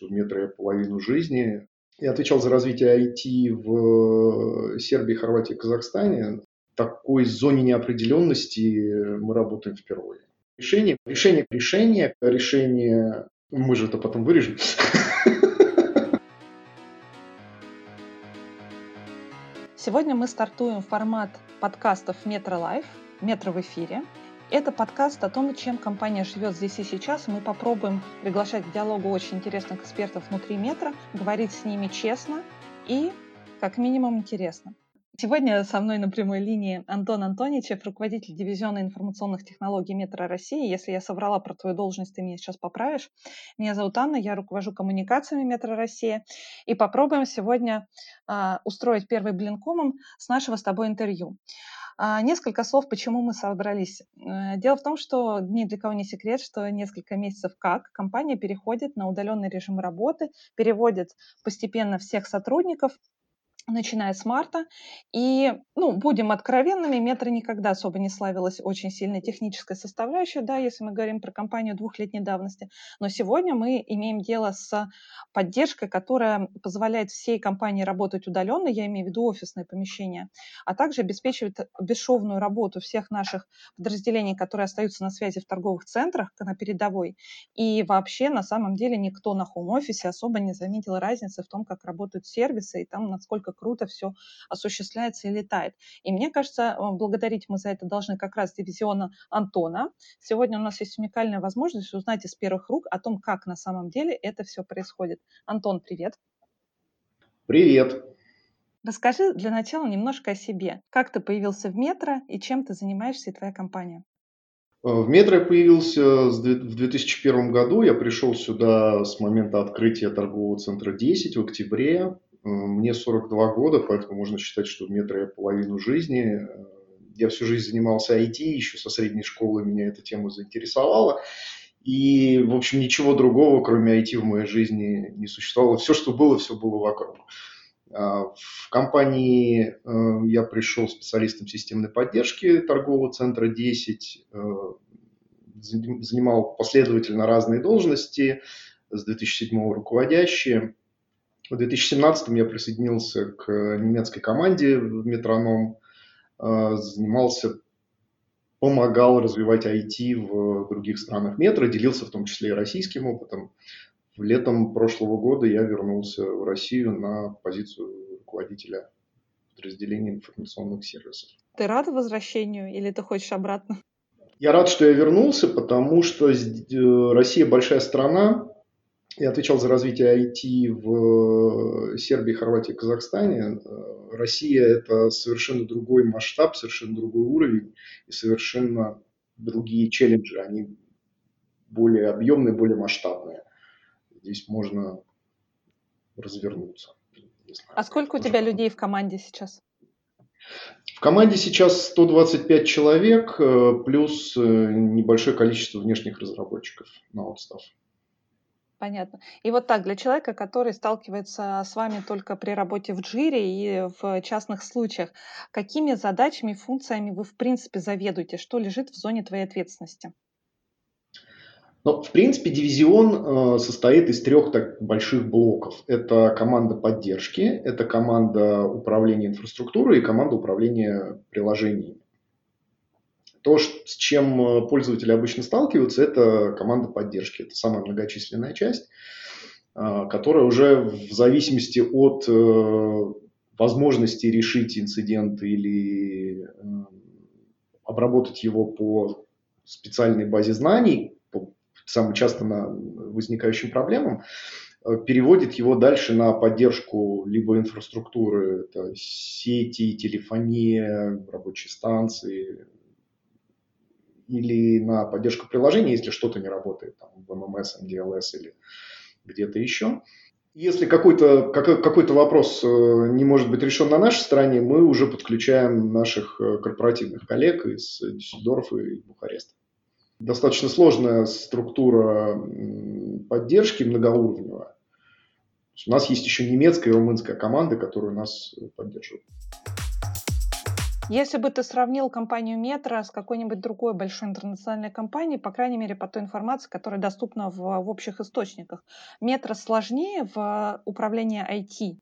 [0.00, 1.66] я половину жизни.
[1.98, 6.40] Я отвечал за развитие IT в Сербии, Хорватии, Казахстане.
[6.72, 10.20] В такой зоне неопределенности мы работаем впервые.
[10.56, 14.56] Решение, решение, решение, решение, мы же это потом вырежем.
[19.76, 21.30] Сегодня мы стартуем формат
[21.60, 22.84] подкастов Метро Live,
[23.20, 24.02] Метро в эфире.
[24.50, 27.28] Это подкаст о том, чем компания живет здесь и сейчас.
[27.28, 32.42] Мы попробуем приглашать к диалогу очень интересных экспертов внутри метро, говорить с ними честно
[32.86, 33.12] и,
[33.60, 34.74] как минимум, интересно.
[35.20, 40.70] Сегодня со мной на прямой линии Антон Антоничев, руководитель дивизиона информационных технологий Метро России.
[40.70, 43.10] Если я соврала про твою должность, ты меня сейчас поправишь.
[43.58, 46.22] Меня зовут Анна, я руковожу коммуникациями Метро России.
[46.64, 47.86] И попробуем сегодня
[48.30, 51.36] э, устроить первый блинкомом с нашего с тобой интервью.
[52.00, 54.02] А, несколько слов, почему мы собрались.
[54.24, 58.36] Э, дело в том, что ни для кого не секрет, что несколько месяцев как компания
[58.36, 61.10] переходит на удаленный режим работы, переводит
[61.42, 62.92] постепенно всех сотрудников
[63.68, 64.64] начиная с марта.
[65.14, 70.84] И, ну, будем откровенными, метро никогда особо не славилась очень сильной технической составляющей, да, если
[70.84, 72.68] мы говорим про компанию двухлетней давности.
[73.00, 74.88] Но сегодня мы имеем дело с
[75.32, 80.28] поддержкой, которая позволяет всей компании работать удаленно, я имею в виду офисные помещения,
[80.64, 86.30] а также обеспечивает бесшовную работу всех наших подразделений, которые остаются на связи в торговых центрах,
[86.40, 87.16] на передовой.
[87.54, 91.84] И вообще, на самом деле, никто на хоум-офисе особо не заметил разницы в том, как
[91.84, 94.12] работают сервисы и там, насколько круто все
[94.48, 95.74] осуществляется и летает.
[96.02, 99.90] И мне кажется, благодарить мы за это должны как раз дивизиона Антона.
[100.20, 103.90] Сегодня у нас есть уникальная возможность узнать из первых рук о том, как на самом
[103.90, 105.20] деле это все происходит.
[105.46, 106.14] Антон, привет.
[107.46, 108.04] Привет.
[108.84, 110.82] Расскажи для начала немножко о себе.
[110.90, 114.04] Как ты появился в метро и чем ты занимаешься и твоя компания?
[114.84, 117.82] Э, в метро я появился в 2001 году.
[117.82, 122.18] Я пришел сюда с момента открытия торгового центра 10 в октябре.
[122.48, 126.40] Э, мне 42 года, поэтому можно считать, что я половину жизни.
[126.40, 126.64] Э,
[127.16, 131.20] я всю жизнь занимался IT, еще со средней школы меня эта тема заинтересовала.
[131.82, 135.78] И, в общем, ничего другого, кроме IT в моей жизни не существовало.
[135.78, 137.16] Все, что было, все было вокруг.
[137.90, 144.26] А, в компании э, я пришел специалистом системной поддержки торгового центра 10,
[145.60, 148.42] занимал последовательно разные должности,
[148.90, 150.74] с 2007 руководящие.
[151.50, 155.78] В 2017 я присоединился к немецкой команде в Метроном,
[156.38, 157.60] э, занимался,
[158.60, 163.52] помогал развивать IT в других странах метро, делился в том числе и российским опытом.
[164.16, 168.90] В Летом прошлого года я вернулся в Россию на позицию руководителя
[169.56, 171.30] подразделения информационных сервисов.
[171.56, 173.78] Ты рад возвращению или ты хочешь обратно?
[174.38, 178.48] Я рад, что я вернулся, потому что э, Россия большая страна,
[179.20, 183.60] я отвечал за развитие IT в э, Сербии, Хорватии, Казахстане.
[183.64, 187.74] Э, Россия– это совершенно другой масштаб, совершенно другой уровень
[188.06, 189.02] и совершенно
[189.36, 190.40] другие челленджи.
[190.40, 190.76] Они
[191.68, 193.42] более объемные, более масштабные.
[194.22, 195.00] Здесь можно
[196.16, 196.94] развернуться.
[197.74, 199.62] А сколько у тебя людей в команде сейчас?
[200.94, 207.62] В команде сейчас 125 человек, э, плюс небольшое количество внешних разработчиков на отстав.
[208.78, 209.18] Понятно.
[209.42, 213.88] И вот так, для человека, который сталкивается с вами только при работе в джире и
[214.00, 215.10] в частных случаях,
[215.50, 218.36] какими задачами, функциями вы в принципе заведуете?
[218.36, 220.12] Что лежит в зоне твоей ответственности?
[221.84, 225.82] Ну, в принципе, дивизион э, состоит из трех так больших блоков.
[225.86, 231.98] Это команда поддержки, это команда управления инфраструктурой и команда управления приложениями.
[233.42, 237.42] То, с чем э, пользователи обычно сталкиваются, это команда поддержки.
[237.42, 238.88] Это самая многочисленная часть,
[239.74, 243.14] э, которая уже в зависимости от э,
[243.58, 246.46] возможности решить инцидент или
[247.84, 249.26] обработать его по
[249.64, 251.52] специальной базе знаний, по
[251.86, 254.22] самым часто на возникающим проблемам,
[255.06, 262.66] переводит его дальше на поддержку либо инфраструктуры, это сети, телефония, рабочие станции,
[264.28, 268.54] или на поддержку приложения, если что-то не работает там, в MMS, MDLS или
[269.24, 270.02] где-то еще.
[270.54, 275.06] Если какой-то какой, какой вопрос э, не может быть решен на нашей стороне, мы уже
[275.06, 279.54] подключаем наших э, корпоративных коллег из Дюссельдорфа и Бухареста.
[280.18, 282.36] Достаточно сложная структура
[283.28, 284.74] поддержки многоуровневая.
[285.86, 289.22] У нас есть еще немецкая и румынская команды, которые нас поддерживают.
[291.10, 295.94] Если бы ты сравнил компанию Метро с какой-нибудь другой большой интернациональной компанией, по крайней мере,
[295.94, 298.84] по той информации, которая доступна в, в общих источниках,
[299.20, 301.98] Метро сложнее в управлении IT?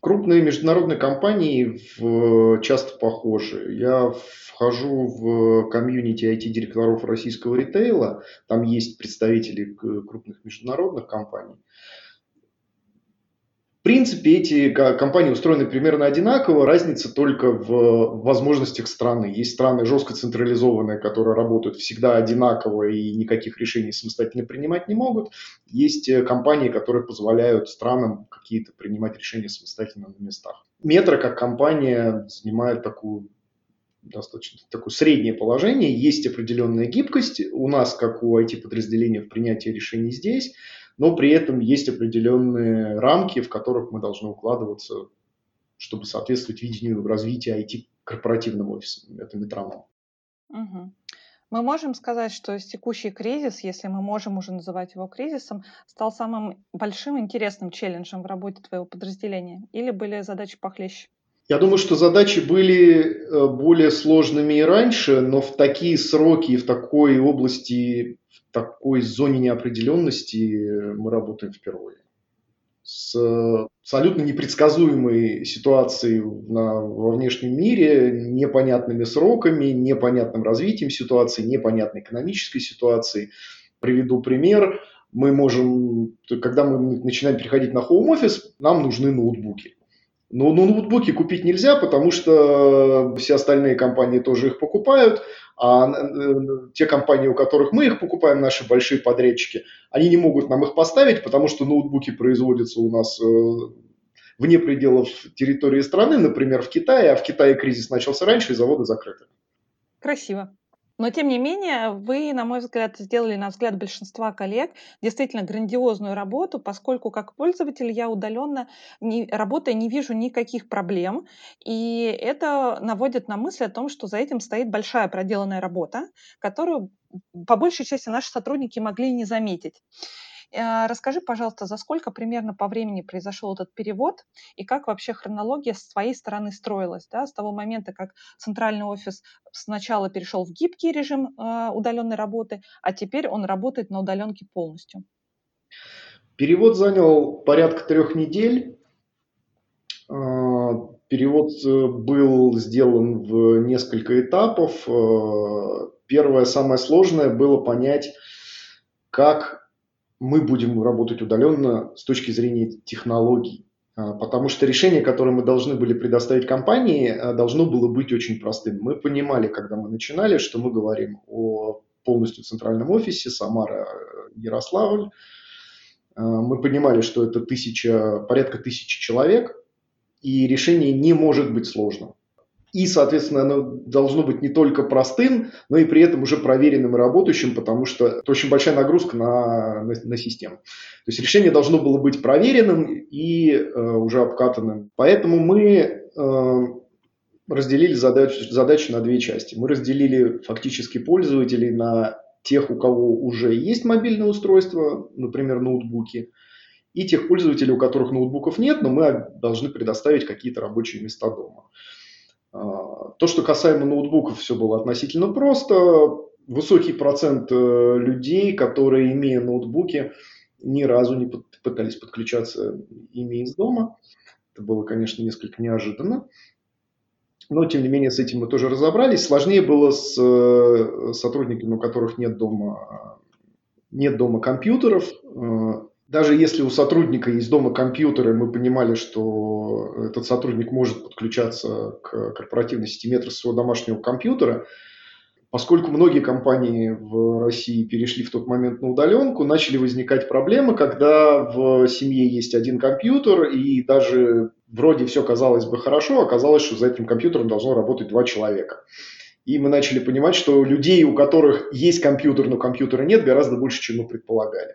[0.00, 3.74] Крупные международные компании в, часто похожи.
[3.74, 8.22] Я вхожу в комьюнити IT-директоров российского ритейла.
[8.48, 11.56] Там есть представители крупных международных компаний
[13.84, 19.26] принципе, эти компании устроены примерно одинаково, разница только в возможностях страны.
[19.26, 25.32] Есть страны жестко централизованные, которые работают всегда одинаково и никаких решений самостоятельно принимать не могут.
[25.66, 30.64] Есть э, компании, которые позволяют странам какие-то принимать решения самостоятельно на местах.
[30.82, 33.28] Метро как компания занимает такую
[34.02, 40.10] достаточно такое среднее положение, есть определенная гибкость у нас, как у IT-подразделения в принятии решений
[40.10, 40.54] здесь,
[40.96, 45.08] но при этом есть определенные рамки, в которых мы должны укладываться,
[45.76, 49.18] чтобы соответствовать видению развития IT корпоративным офисом.
[49.18, 49.84] Это метроном.
[50.50, 50.92] Угу.
[51.50, 56.64] Мы можем сказать, что текущий кризис, если мы можем уже называть его кризисом, стал самым
[56.72, 59.62] большим интересным челленджем в работе твоего подразделения?
[59.72, 61.08] Или были задачи похлеще?
[61.48, 66.56] Я думаю, что задачи были э, более сложными и раньше, но в такие сроки и
[66.56, 68.18] в такой области
[68.54, 71.98] такой зоне неопределенности мы работаем впервые.
[72.84, 73.14] С
[73.82, 83.30] абсолютно непредсказуемой ситуацией на, во внешнем мире, непонятными сроками, непонятным развитием ситуации, непонятной экономической ситуацией.
[83.80, 84.80] Приведу пример.
[85.12, 89.76] Мы можем, когда мы начинаем переходить на home офис, нам нужны ноутбуки.
[90.30, 95.22] Но ноутбуки купить нельзя, потому что все остальные компании тоже их покупают,
[95.56, 96.34] а э,
[96.72, 100.74] те компании, у которых мы их покупаем, наши большие подрядчики, они не могут нам их
[100.74, 103.24] поставить, потому что ноутбуки производятся у нас э,
[104.38, 108.84] вне пределов территории страны, например, в Китае, а в Китае кризис начался раньше, и заводы
[108.84, 109.26] закрыты.
[110.00, 110.56] Красиво.
[110.98, 114.70] Но, тем не менее, вы, на мой взгляд, сделали, на взгляд большинства коллег,
[115.02, 118.68] действительно грандиозную работу, поскольку как пользователь я удаленно,
[119.00, 121.26] не, работая, не вижу никаких проблем.
[121.64, 126.08] И это наводит на мысль о том, что за этим стоит большая проделанная работа,
[126.38, 126.90] которую
[127.46, 129.82] по большей части наши сотрудники могли не заметить.
[130.54, 134.24] Э, расскажи, пожалуйста, за сколько примерно по времени произошел этот перевод
[134.56, 139.22] и как вообще хронология с твоей стороны строилась, да, с того момента, как центральный офис
[139.50, 145.02] сначала перешел в гибкий режим э, удаленной работы, а теперь он работает на удаленке полностью?
[146.36, 148.78] Перевод занял порядка трех недель.
[150.08, 150.14] Э,
[151.08, 154.84] перевод э, был сделан в несколько этапов.
[156.06, 158.14] Первое, самое сложное было понять,
[159.10, 159.63] как
[160.24, 163.66] мы будем работать удаленно с точки зрения технологий.
[163.94, 168.40] А, потому что решение, которое мы должны были предоставить компании, а, должно было быть очень
[168.40, 168.78] простым.
[168.80, 173.86] Мы понимали, когда мы начинали, что мы говорим о полностью центральном офисе, Самара,
[174.34, 175.10] Ярославль.
[176.14, 179.54] А, мы понимали, что это тысяча, порядка тысячи человек,
[180.22, 182.14] и решение не может быть сложным
[182.74, 186.98] и, соответственно, оно должно быть не только простым, но и при этом уже проверенным и
[186.98, 190.56] работающим, потому что это очень большая нагрузка на, на, на систему.
[190.56, 194.90] То есть решение должно было быть проверенным и э, уже обкатанным.
[194.96, 196.66] Поэтому мы э,
[197.48, 199.54] разделили задачу, задачу на две части.
[199.54, 206.32] Мы разделили фактически пользователей на тех, у кого уже есть мобильное устройство, например, ноутбуки,
[206.92, 211.68] и тех пользователей, у которых ноутбуков нет, но мы должны предоставить какие-то рабочие места дома.
[212.54, 215.74] А, то, что касаемо ноутбуков, все было относительно просто.
[216.46, 220.12] Высокий процент э, людей, которые, имея ноутбуки,
[220.62, 221.30] ни разу не
[221.62, 222.80] пытались подключаться
[223.12, 223.98] ими из дома.
[224.52, 226.28] Это было, конечно, несколько неожиданно.
[227.50, 229.24] Но, тем не менее, с этим мы тоже разобрались.
[229.24, 233.18] Сложнее было с э, сотрудниками, у которых нет дома,
[233.90, 235.10] нет дома компьютеров.
[236.08, 242.32] Даже если у сотрудника есть дома компьютеры, мы понимали, что этот сотрудник может подключаться к
[242.32, 244.66] корпоративной сети метро своего домашнего компьютера,
[245.50, 251.42] поскольку многие компании в России перешли в тот момент на удаленку, начали возникать проблемы, когда
[251.44, 256.88] в семье есть один компьютер, и даже вроде все казалось бы хорошо, оказалось, что за
[256.88, 258.82] этим компьютером должно работать два человека.
[259.46, 263.80] И мы начали понимать, что людей, у которых есть компьютер, но компьютера нет, гораздо больше,
[263.80, 264.74] чем мы предполагали.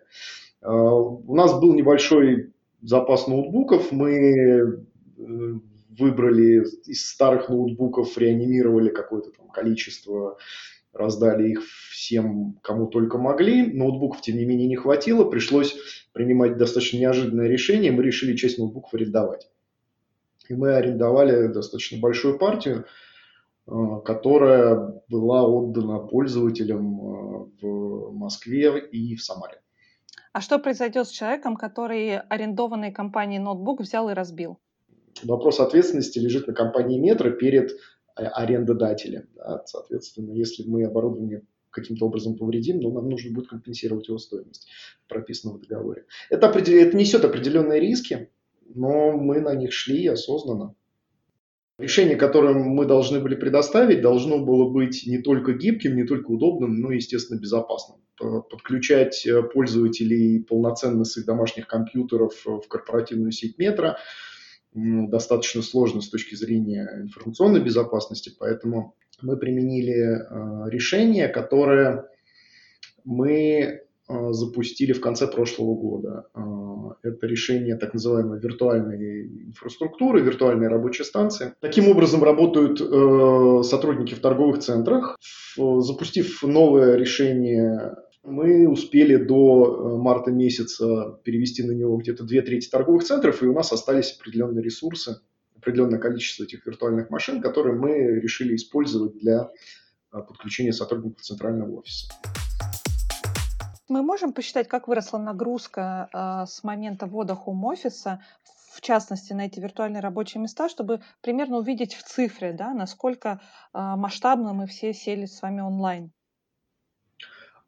[0.62, 3.92] Э, у нас был небольшой запас ноутбуков.
[3.92, 5.60] Мы э,
[5.98, 10.38] выбрали из старых ноутбуков, реанимировали какое-то там количество,
[10.94, 13.72] раздали их всем, кому только могли.
[13.74, 15.26] Ноутбуков, тем не менее, не хватило.
[15.26, 15.78] Пришлось
[16.14, 17.92] принимать достаточно неожиданное решение.
[17.92, 19.50] Мы решили часть ноутбуков арендовать.
[20.48, 22.86] И мы арендовали достаточно большую партию.
[24.04, 29.62] которая была отдана пользователям в Москве и в Самаре.
[30.32, 34.60] А что произойдет с человеком, который арендованной компанией ноутбук взял и разбил?
[35.24, 39.28] Вопрос ответственности лежит на компании Метро перед э, арендодателем.
[39.36, 39.64] Да.
[39.66, 44.68] Соответственно, если мы оборудование каким-то образом повредим, но нам нужно будет компенсировать его стоимость,
[45.08, 46.06] прописанную в договоре.
[46.30, 48.30] Это, это несет определенные риски,
[48.74, 50.76] но мы на них шли осознанно.
[51.80, 56.76] Решение, которое мы должны были предоставить, должно было быть не только гибким, не только удобным,
[56.76, 58.00] но и, естественно, безопасным.
[58.18, 63.96] Подключать э, пользователей полноценно с их домашних компьютеров в корпоративную сеть метро
[64.74, 72.10] достаточно сложно с точки зрения информационной безопасности, поэтому мы применили э, решение, которое
[73.06, 76.26] мы Э, запустили в конце прошлого года.
[76.34, 81.54] Э, это решение так называемой виртуальной инфраструктуры, виртуальной рабочей станции.
[81.62, 85.18] Таким образом работают э, сотрудники в торговых центрах.
[85.56, 93.04] Запустив новое решение, мы успели до марта месяца перевести на него где-то две трети торговых
[93.04, 95.18] центров, и у нас остались определенные ресурсы,
[95.56, 99.50] определенное количество этих виртуальных машин, которые мы решили использовать для
[100.12, 102.08] подключения сотрудников центрального офиса.
[103.90, 108.24] Мы можем посчитать, как выросла нагрузка а, с момента ввода хоум-офиса,
[108.72, 113.42] в частности, на эти виртуальные рабочие места, чтобы примерно увидеть в цифре, да, насколько
[113.74, 116.12] а, масштабно мы все сели с вами онлайн?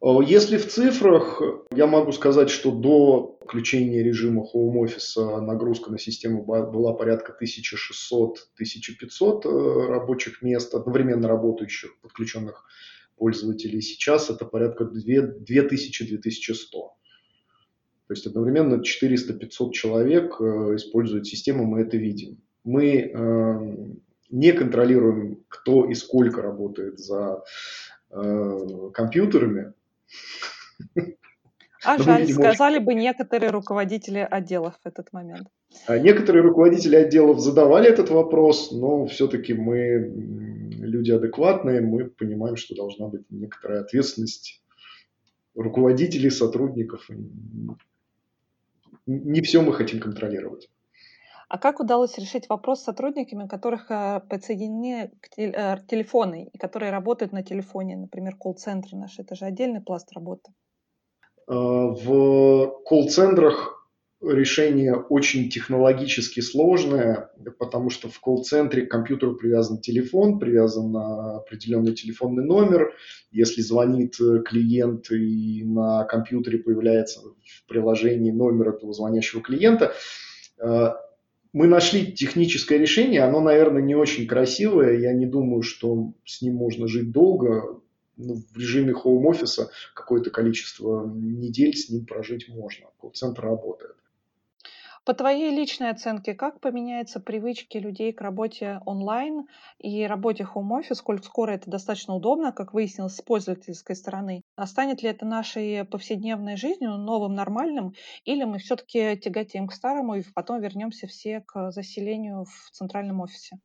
[0.04, 1.40] Если в цифрах,
[1.72, 9.88] я могу сказать, что до включения режима Office нагрузка на систему была порядка 1600-1500 э,
[9.90, 12.66] рабочих мест, одновременно работающих, подключенных
[13.22, 13.82] пользователей.
[13.82, 16.56] Сейчас это порядка 2000-2100.
[16.72, 22.38] То есть одновременно 400-500 человек э, используют систему, мы это видим.
[22.63, 23.78] Мы э,
[24.32, 27.44] не контролируем, кто и сколько работает за
[28.10, 29.74] э, компьютерами.
[31.86, 35.48] А жаль, сказали бы некоторые руководители отделов в этот момент.
[35.88, 40.12] А некоторые руководители отделов задавали этот вопрос, но все-таки мы
[40.80, 44.62] люди адекватные, мы понимаем, что должна быть некоторая ответственность
[45.56, 47.10] руководителей, сотрудников.
[49.06, 50.70] Не все мы хотим контролировать.
[51.50, 57.34] А как удалось решить вопрос с сотрудниками, которых э, подсоединены э, телефоны, и которые работают
[57.34, 59.22] на телефоне, например, колл-центры наши?
[59.22, 60.54] Это же отдельный пласт работы.
[61.50, 63.80] Э, в колл-центрах
[64.22, 71.94] решение очень технологически сложное, потому что в колл-центре к компьютеру привязан телефон, привязан на определенный
[71.94, 72.94] телефонный номер.
[73.32, 79.94] Если звонит клиент и на компьютере появляется в приложении номер этого звонящего клиента,
[80.60, 80.90] э,
[81.54, 86.56] мы нашли техническое решение, оно, наверное, не очень красивое, я не думаю, что с ним
[86.56, 87.82] можно жить долго,
[88.18, 92.88] ну, в режиме хоум-офиса какое-то количество недель с ним прожить можно.
[93.00, 93.96] Колл-центр работает.
[95.03, 99.48] По твоей личной оценке, как поменяются привычки людей к работе онлайн
[99.79, 104.43] и работе home-office, сколько скоро это достаточно удобно, как выяснилось, с пользовательской стороны?
[104.55, 107.93] А станет ли это нашей повседневной жизнью, новым нормальным,
[108.25, 113.58] или мы все-таки тяготеем к старому и потом вернемся все к заселению в центральном офисе?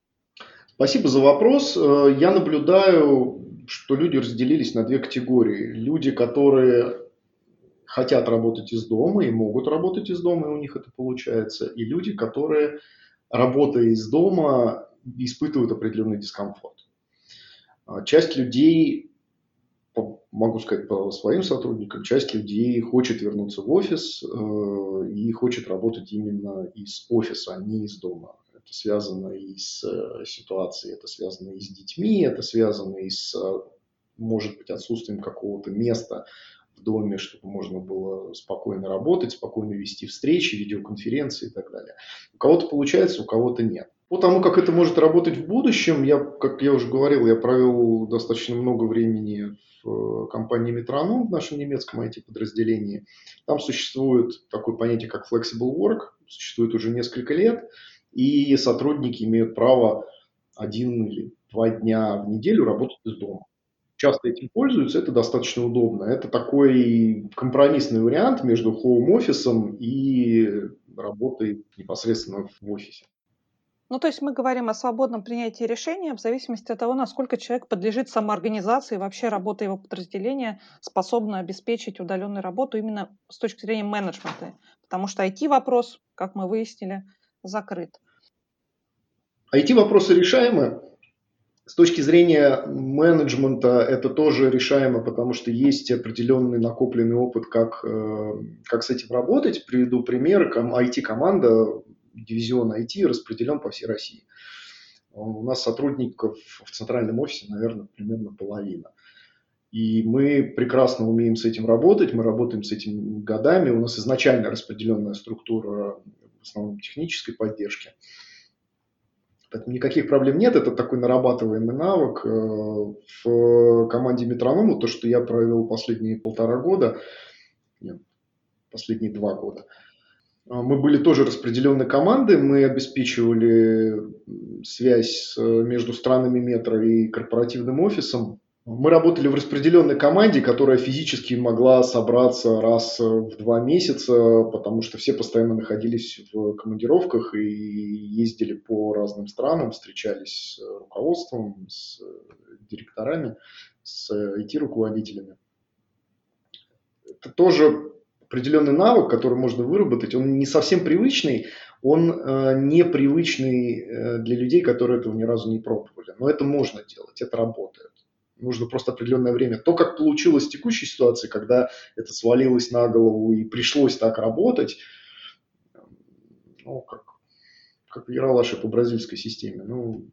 [0.68, 1.76] Спасибо за вопрос.
[1.76, 5.72] Э, я наблюдаю, что люди разделились на две категории.
[5.72, 7.05] Люди, которые
[7.86, 11.84] хотят работать из дома и могут работать из дома, и у них это получается, и
[11.84, 12.80] люди, которые,
[13.30, 14.88] работая из дома,
[15.18, 16.86] испытывают определенный дискомфорт.
[17.86, 19.12] А, часть людей,
[20.30, 26.12] могу сказать по своим сотрудникам, часть людей хочет вернуться в офис э, и хочет работать
[26.12, 28.36] именно из офиса, а не из дома.
[28.52, 33.34] Это связано и с э, ситуацией, это связано и с детьми, это связано и с,
[34.18, 36.26] может быть, отсутствием какого-то места,
[36.76, 41.94] в доме, чтобы можно было спокойно работать, спокойно вести встречи, видеоконференции и так далее.
[42.34, 43.88] У кого-то получается, у кого-то нет.
[44.08, 48.06] По тому, как это может работать в будущем, я, как я уже говорил, я провел
[48.06, 53.04] достаточно много времени в э, компании Metronom, в нашем немецком IT-подразделении.
[53.46, 57.68] Там существует такое понятие, как flexible work, существует уже несколько лет,
[58.12, 60.06] и сотрудники имеют право
[60.54, 63.46] один или два дня в неделю работать из дома
[63.96, 66.04] часто этим пользуются, это достаточно удобно.
[66.04, 73.04] Это такой компромиссный вариант между хоум-офисом и работой непосредственно в офисе.
[73.88, 77.68] Ну, то есть мы говорим о свободном принятии решения в зависимости от того, насколько человек
[77.68, 84.54] подлежит самоорганизации, вообще работа его подразделения способна обеспечить удаленную работу именно с точки зрения менеджмента.
[84.82, 87.04] Потому что IT-вопрос, как мы выяснили,
[87.44, 88.00] закрыт.
[89.54, 90.82] IT-вопросы решаемы.
[91.68, 98.32] С точки зрения менеджмента это тоже решаемо, потому что есть определенный накопленный опыт, как, э,
[98.66, 99.66] как с этим работать.
[99.66, 100.56] Приведу пример.
[100.56, 101.82] IT-команда,
[102.14, 104.22] дивизион IT распределен по всей России.
[105.10, 108.92] У нас сотрудников в центральном офисе, наверное, примерно половина.
[109.72, 113.70] И мы прекрасно умеем с этим работать, мы работаем с этим годами.
[113.70, 115.98] У нас изначально распределенная структура
[116.38, 117.90] в основном технической поддержки.
[119.56, 122.26] Поэтому никаких проблем нет, это такой нарабатываемый навык.
[122.26, 122.94] Э,
[123.24, 126.98] в команде Метронома, то, что я провел последние полтора года,
[127.80, 127.96] нет,
[128.70, 133.94] последние два года, э, мы были тоже распределенной командой, мы обеспечивали
[134.62, 138.40] связь между странами метро и корпоративным офисом.
[138.68, 144.98] Мы работали в распределенной команде, которая физически могла собраться раз в два месяца, потому что
[144.98, 152.00] все постоянно находились в командировках и ездили по разным странам, встречались с руководством, с
[152.68, 153.36] директорами,
[153.84, 155.36] с IT-руководителями.
[157.08, 160.16] Это тоже определенный навык, который можно выработать.
[160.16, 161.46] Он не совсем привычный,
[161.82, 166.16] он э, непривычный э, для людей, которые этого ни разу не пробовали.
[166.18, 167.92] Но это можно делать, это работает
[168.38, 169.58] нужно просто определенное время.
[169.58, 174.78] То, как получилось в текущей ситуации, когда это свалилось на голову и пришлось так работать,
[176.64, 177.04] ну, как,
[177.88, 180.06] как в Яралаше по бразильской системе, ну,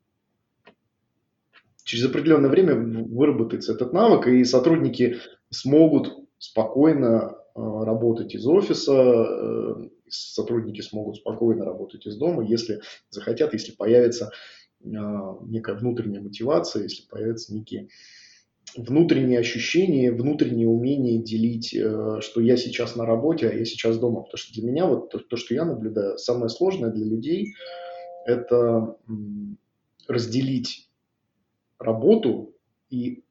[1.84, 5.18] через определенное время выработается этот навык, и сотрудники
[5.50, 13.54] смогут спокойно э, работать из офиса, э, сотрудники смогут спокойно работать из дома, если захотят,
[13.54, 14.32] если появится
[14.84, 17.90] некая внутренняя мотивация, если появятся некие
[18.76, 24.22] внутренние ощущения, внутреннее умение делить, э, что я сейчас на работе, а я сейчас дома.
[24.22, 27.54] Потому что для меня, вот то, то что я наблюдаю, самое сложное для людей–
[28.26, 28.96] это
[30.08, 30.90] разделить
[31.78, 32.56] работу
[32.90, 33.24] и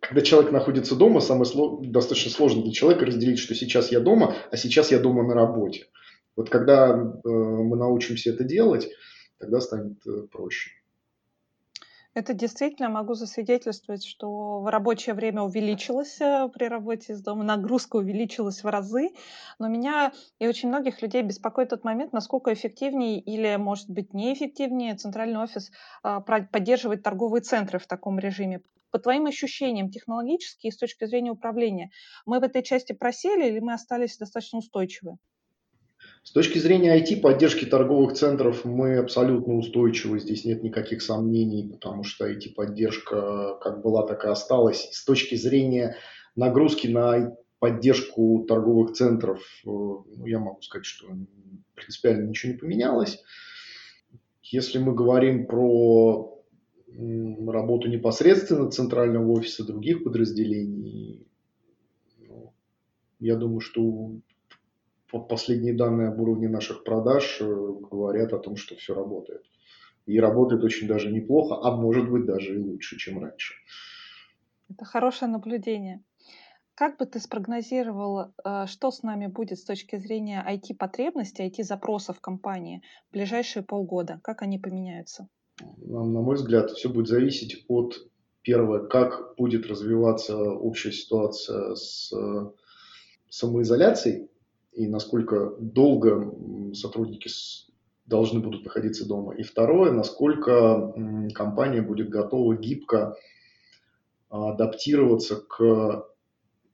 [0.00, 1.80] когда человек находится дома, самое сло...
[1.82, 5.86] достаточно сложно для человека разделить, что сейчас я дома, а сейчас я дома на работе.
[6.36, 8.88] Вот когда э, мы научимся это делать,
[9.38, 10.70] тогда станет э, проще.
[12.14, 18.64] Это действительно могу засвидетельствовать, что рабочее время увеличилось э, при работе из дома, нагрузка увеличилась
[18.64, 19.10] в разы,
[19.60, 24.96] но меня и очень многих людей беспокоит тот момент, насколько эффективнее или, может быть, неэффективнее
[24.96, 25.70] центральный офис
[26.02, 28.62] а, поддерживает торговые центры в таком режиме.
[28.90, 31.90] По твоим ощущениям, технологически и с точки зрения управления,
[32.26, 35.18] мы в этой части просели или мы остались достаточно устойчивы?
[36.28, 42.04] С точки зрения IT, поддержки торговых центров мы абсолютно устойчивы, здесь нет никаких сомнений, потому
[42.04, 44.90] что IT-поддержка как была, так и осталась.
[44.92, 45.96] С точки зрения
[46.36, 51.06] нагрузки на поддержку торговых центров, э, ну, я могу сказать, что
[51.74, 53.24] принципиально ничего не поменялось.
[54.42, 56.44] Если мы говорим про
[56.94, 61.26] работу непосредственно центрального офиса других подразделений,
[62.18, 62.52] ну,
[63.18, 64.12] я думаю, что
[65.10, 69.42] последние данные об уровне наших продаж э, говорят о том, что все работает.
[70.06, 73.54] И работает очень даже неплохо, а может быть даже и лучше, чем раньше.
[74.70, 76.02] Это хорошее наблюдение.
[76.74, 82.82] Как бы ты спрогнозировал, э, что с нами будет с точки зрения IT-потребностей, IT-запросов компании
[83.08, 84.20] в ближайшие полгода?
[84.22, 85.28] Как они поменяются?
[85.78, 88.08] На мой взгляд, все будет зависеть от,
[88.42, 92.50] первое, как будет развиваться общая ситуация с э,
[93.28, 94.28] самоизоляцией
[94.78, 96.32] и насколько долго
[96.72, 97.28] сотрудники
[98.06, 99.34] должны будут находиться дома.
[99.34, 100.94] И второе, насколько
[101.34, 103.16] компания будет готова гибко
[104.30, 106.06] адаптироваться к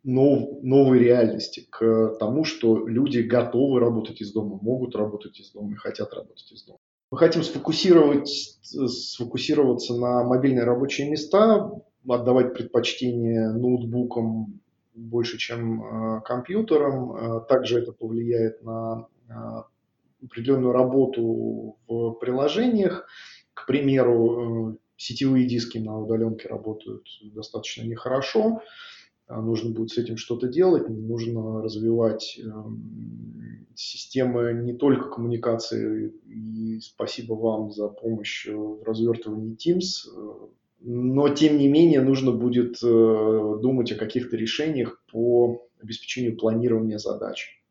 [0.02, 5.72] нов, новой реальности, к тому, что люди готовы работать из дома, могут работать из дома
[5.72, 6.78] и хотят работать из дома.
[7.10, 8.28] Мы хотим сфокусировать,
[8.62, 11.70] сфокусироваться на мобильные рабочие места,
[12.06, 14.60] отдавать предпочтение ноутбукам,
[14.94, 17.16] больше, чем э, компьютером.
[17.16, 19.32] Э, также это повлияет на э,
[20.24, 23.06] определенную работу в приложениях.
[23.52, 28.62] К примеру, сетевые диски на удаленке работают достаточно нехорошо.
[29.28, 32.40] Нужно будет с этим что-то делать, нужно развивать
[33.74, 36.12] системы не только коммуникации.
[36.26, 40.50] И спасибо вам за помощь в развертывании Teams
[40.86, 47.62] но тем не менее нужно будет э, думать о каких-то решениях по обеспечению планирования задач.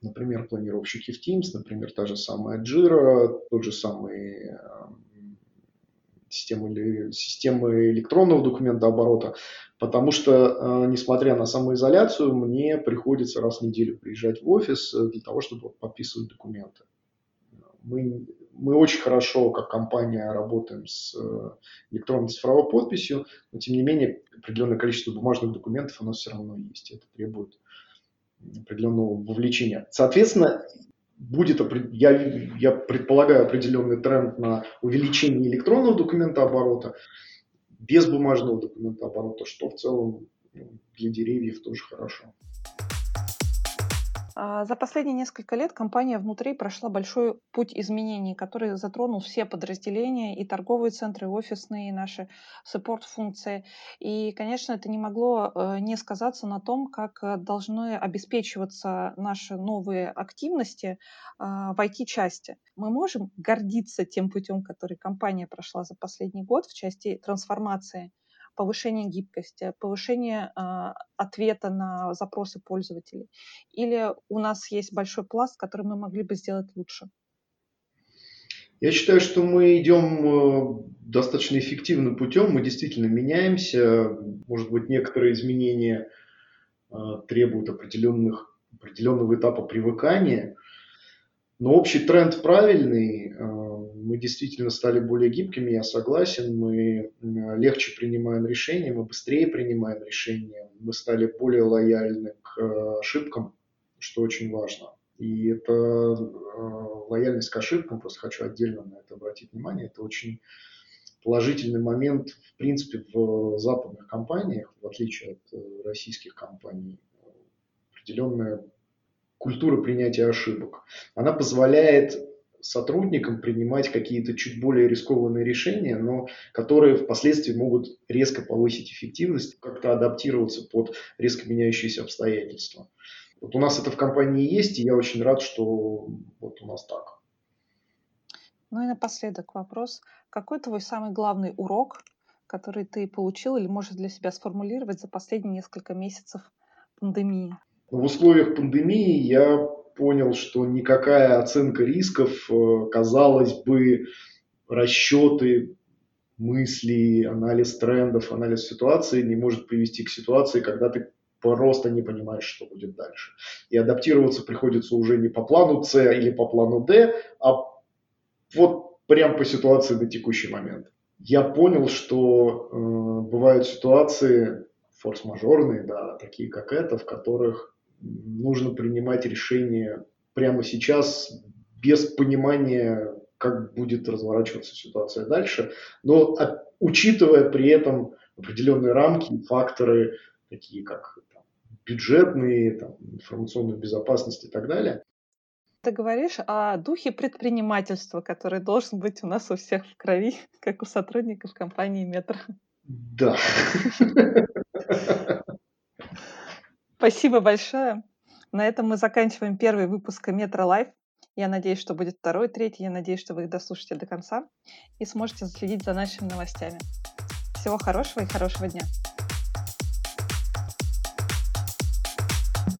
[0.00, 4.56] Например, планировщики в Teams, например, та же самая Jira, тот же самый э,
[6.28, 9.34] системы, системы электронного документооборота,
[9.80, 15.20] потому что, э, несмотря на самоизоляцию, мне приходится раз в неделю приезжать в офис для
[15.20, 16.84] того, чтобы подписывать документы.
[17.82, 21.50] Мы мы очень хорошо, как компания, работаем с э,
[21.90, 26.56] электронной цифровой подписью, но тем не менее определенное количество бумажных документов у нас все равно
[26.56, 26.90] есть.
[26.90, 27.58] Это требует
[28.60, 29.86] определенного вовлечения.
[29.90, 30.62] Соответственно,
[31.16, 31.60] будет,
[31.92, 32.10] я,
[32.58, 36.94] я предполагаю определенный тренд на увеличение электронного документооборота
[37.78, 42.32] без бумажного документооборота, что в целом ну, для деревьев тоже хорошо.
[44.36, 50.36] А, за последние несколько лет компания внутри прошла большой путь изменений, который затронул все подразделения,
[50.36, 52.28] и торговые центры, и офисные, и наши
[52.64, 53.64] саппорт-функции.
[54.00, 59.56] И, конечно, это не могло э, не сказаться на том, как э, должны обеспечиваться наши
[59.56, 60.98] новые активности
[61.38, 62.56] а, в IT-части.
[62.76, 68.12] Мы можем гордиться тем путем, который компания прошла за последний год в части трансформации
[68.54, 73.28] повышение гибкости, повышение э, ответа на запросы пользователей?
[73.72, 77.06] Или у нас есть большой пласт, который мы могли бы сделать лучше?
[78.80, 84.10] Я считаю, что мы идем э, достаточно эффективным путем, мы действительно меняемся,
[84.46, 86.08] может быть, некоторые изменения
[86.90, 86.96] э,
[87.28, 90.56] требуют определенных, определенного этапа привыкания,
[91.58, 93.23] но общий тренд правильный,
[94.04, 100.70] мы действительно стали более гибкими, я согласен, мы легче принимаем решения, мы быстрее принимаем решения,
[100.78, 103.54] мы стали более лояльны к э, ошибкам,
[103.98, 104.90] что очень важно.
[105.16, 106.16] И это э,
[107.08, 110.40] лояльность к ошибкам, просто хочу отдельно на это обратить внимание, это очень
[111.22, 117.00] положительный момент, в принципе, в западных компаниях, в отличие от э, российских компаний,
[117.92, 118.62] определенная
[119.38, 120.84] культура принятия ошибок.
[121.14, 122.33] Она позволяет
[122.64, 129.92] сотрудникам принимать какие-то чуть более рискованные решения, но которые впоследствии могут резко повысить эффективность, как-то
[129.92, 132.88] адаптироваться под резко меняющиеся обстоятельства.
[133.42, 136.08] Вот у нас это в компании есть, и я очень рад, что
[136.40, 137.20] вот у нас так.
[138.70, 140.00] Ну и напоследок вопрос.
[140.30, 142.02] Какой твой самый главный урок,
[142.46, 146.40] который ты получил или можешь для себя сформулировать за последние несколько месяцев
[146.98, 147.54] пандемии?
[147.90, 154.06] В условиях пандемии я понял, что никакая оценка рисков, э, казалось бы,
[154.68, 155.76] расчеты,
[156.36, 162.44] мысли, анализ трендов, анализ ситуации не может привести к ситуации, когда ты просто не понимаешь,
[162.44, 163.32] что будет дальше.
[163.70, 167.64] И адаптироваться приходится уже не по плану С или по плану Д, а
[168.54, 170.90] вот прям по ситуации на текущий момент.
[171.18, 174.66] Я понял, что э, бывают ситуации
[174.98, 177.73] форс-мажорные, да, такие как это, в которых
[178.04, 181.42] нужно принимать решение прямо сейчас
[181.80, 186.36] без понимания, как будет разворачиваться ситуация дальше, но
[186.80, 191.42] учитывая при этом определенные рамки, факторы, такие как там,
[191.86, 195.02] бюджетные, там, информационную безопасность и так далее.
[195.82, 200.82] Ты говоришь о духе предпринимательства, который должен быть у нас у всех в крови, как
[200.82, 202.36] у сотрудников компании Метро.
[202.84, 203.36] Да.
[207.04, 208.02] Спасибо большое.
[208.50, 210.88] На этом мы заканчиваем первый выпуск Метро Live.
[211.36, 212.84] Я надеюсь, что будет второй, третий.
[212.84, 214.48] Я надеюсь, что вы их дослушаете до конца
[214.98, 216.78] и сможете следить за нашими новостями.
[217.56, 218.84] Всего хорошего и хорошего дня.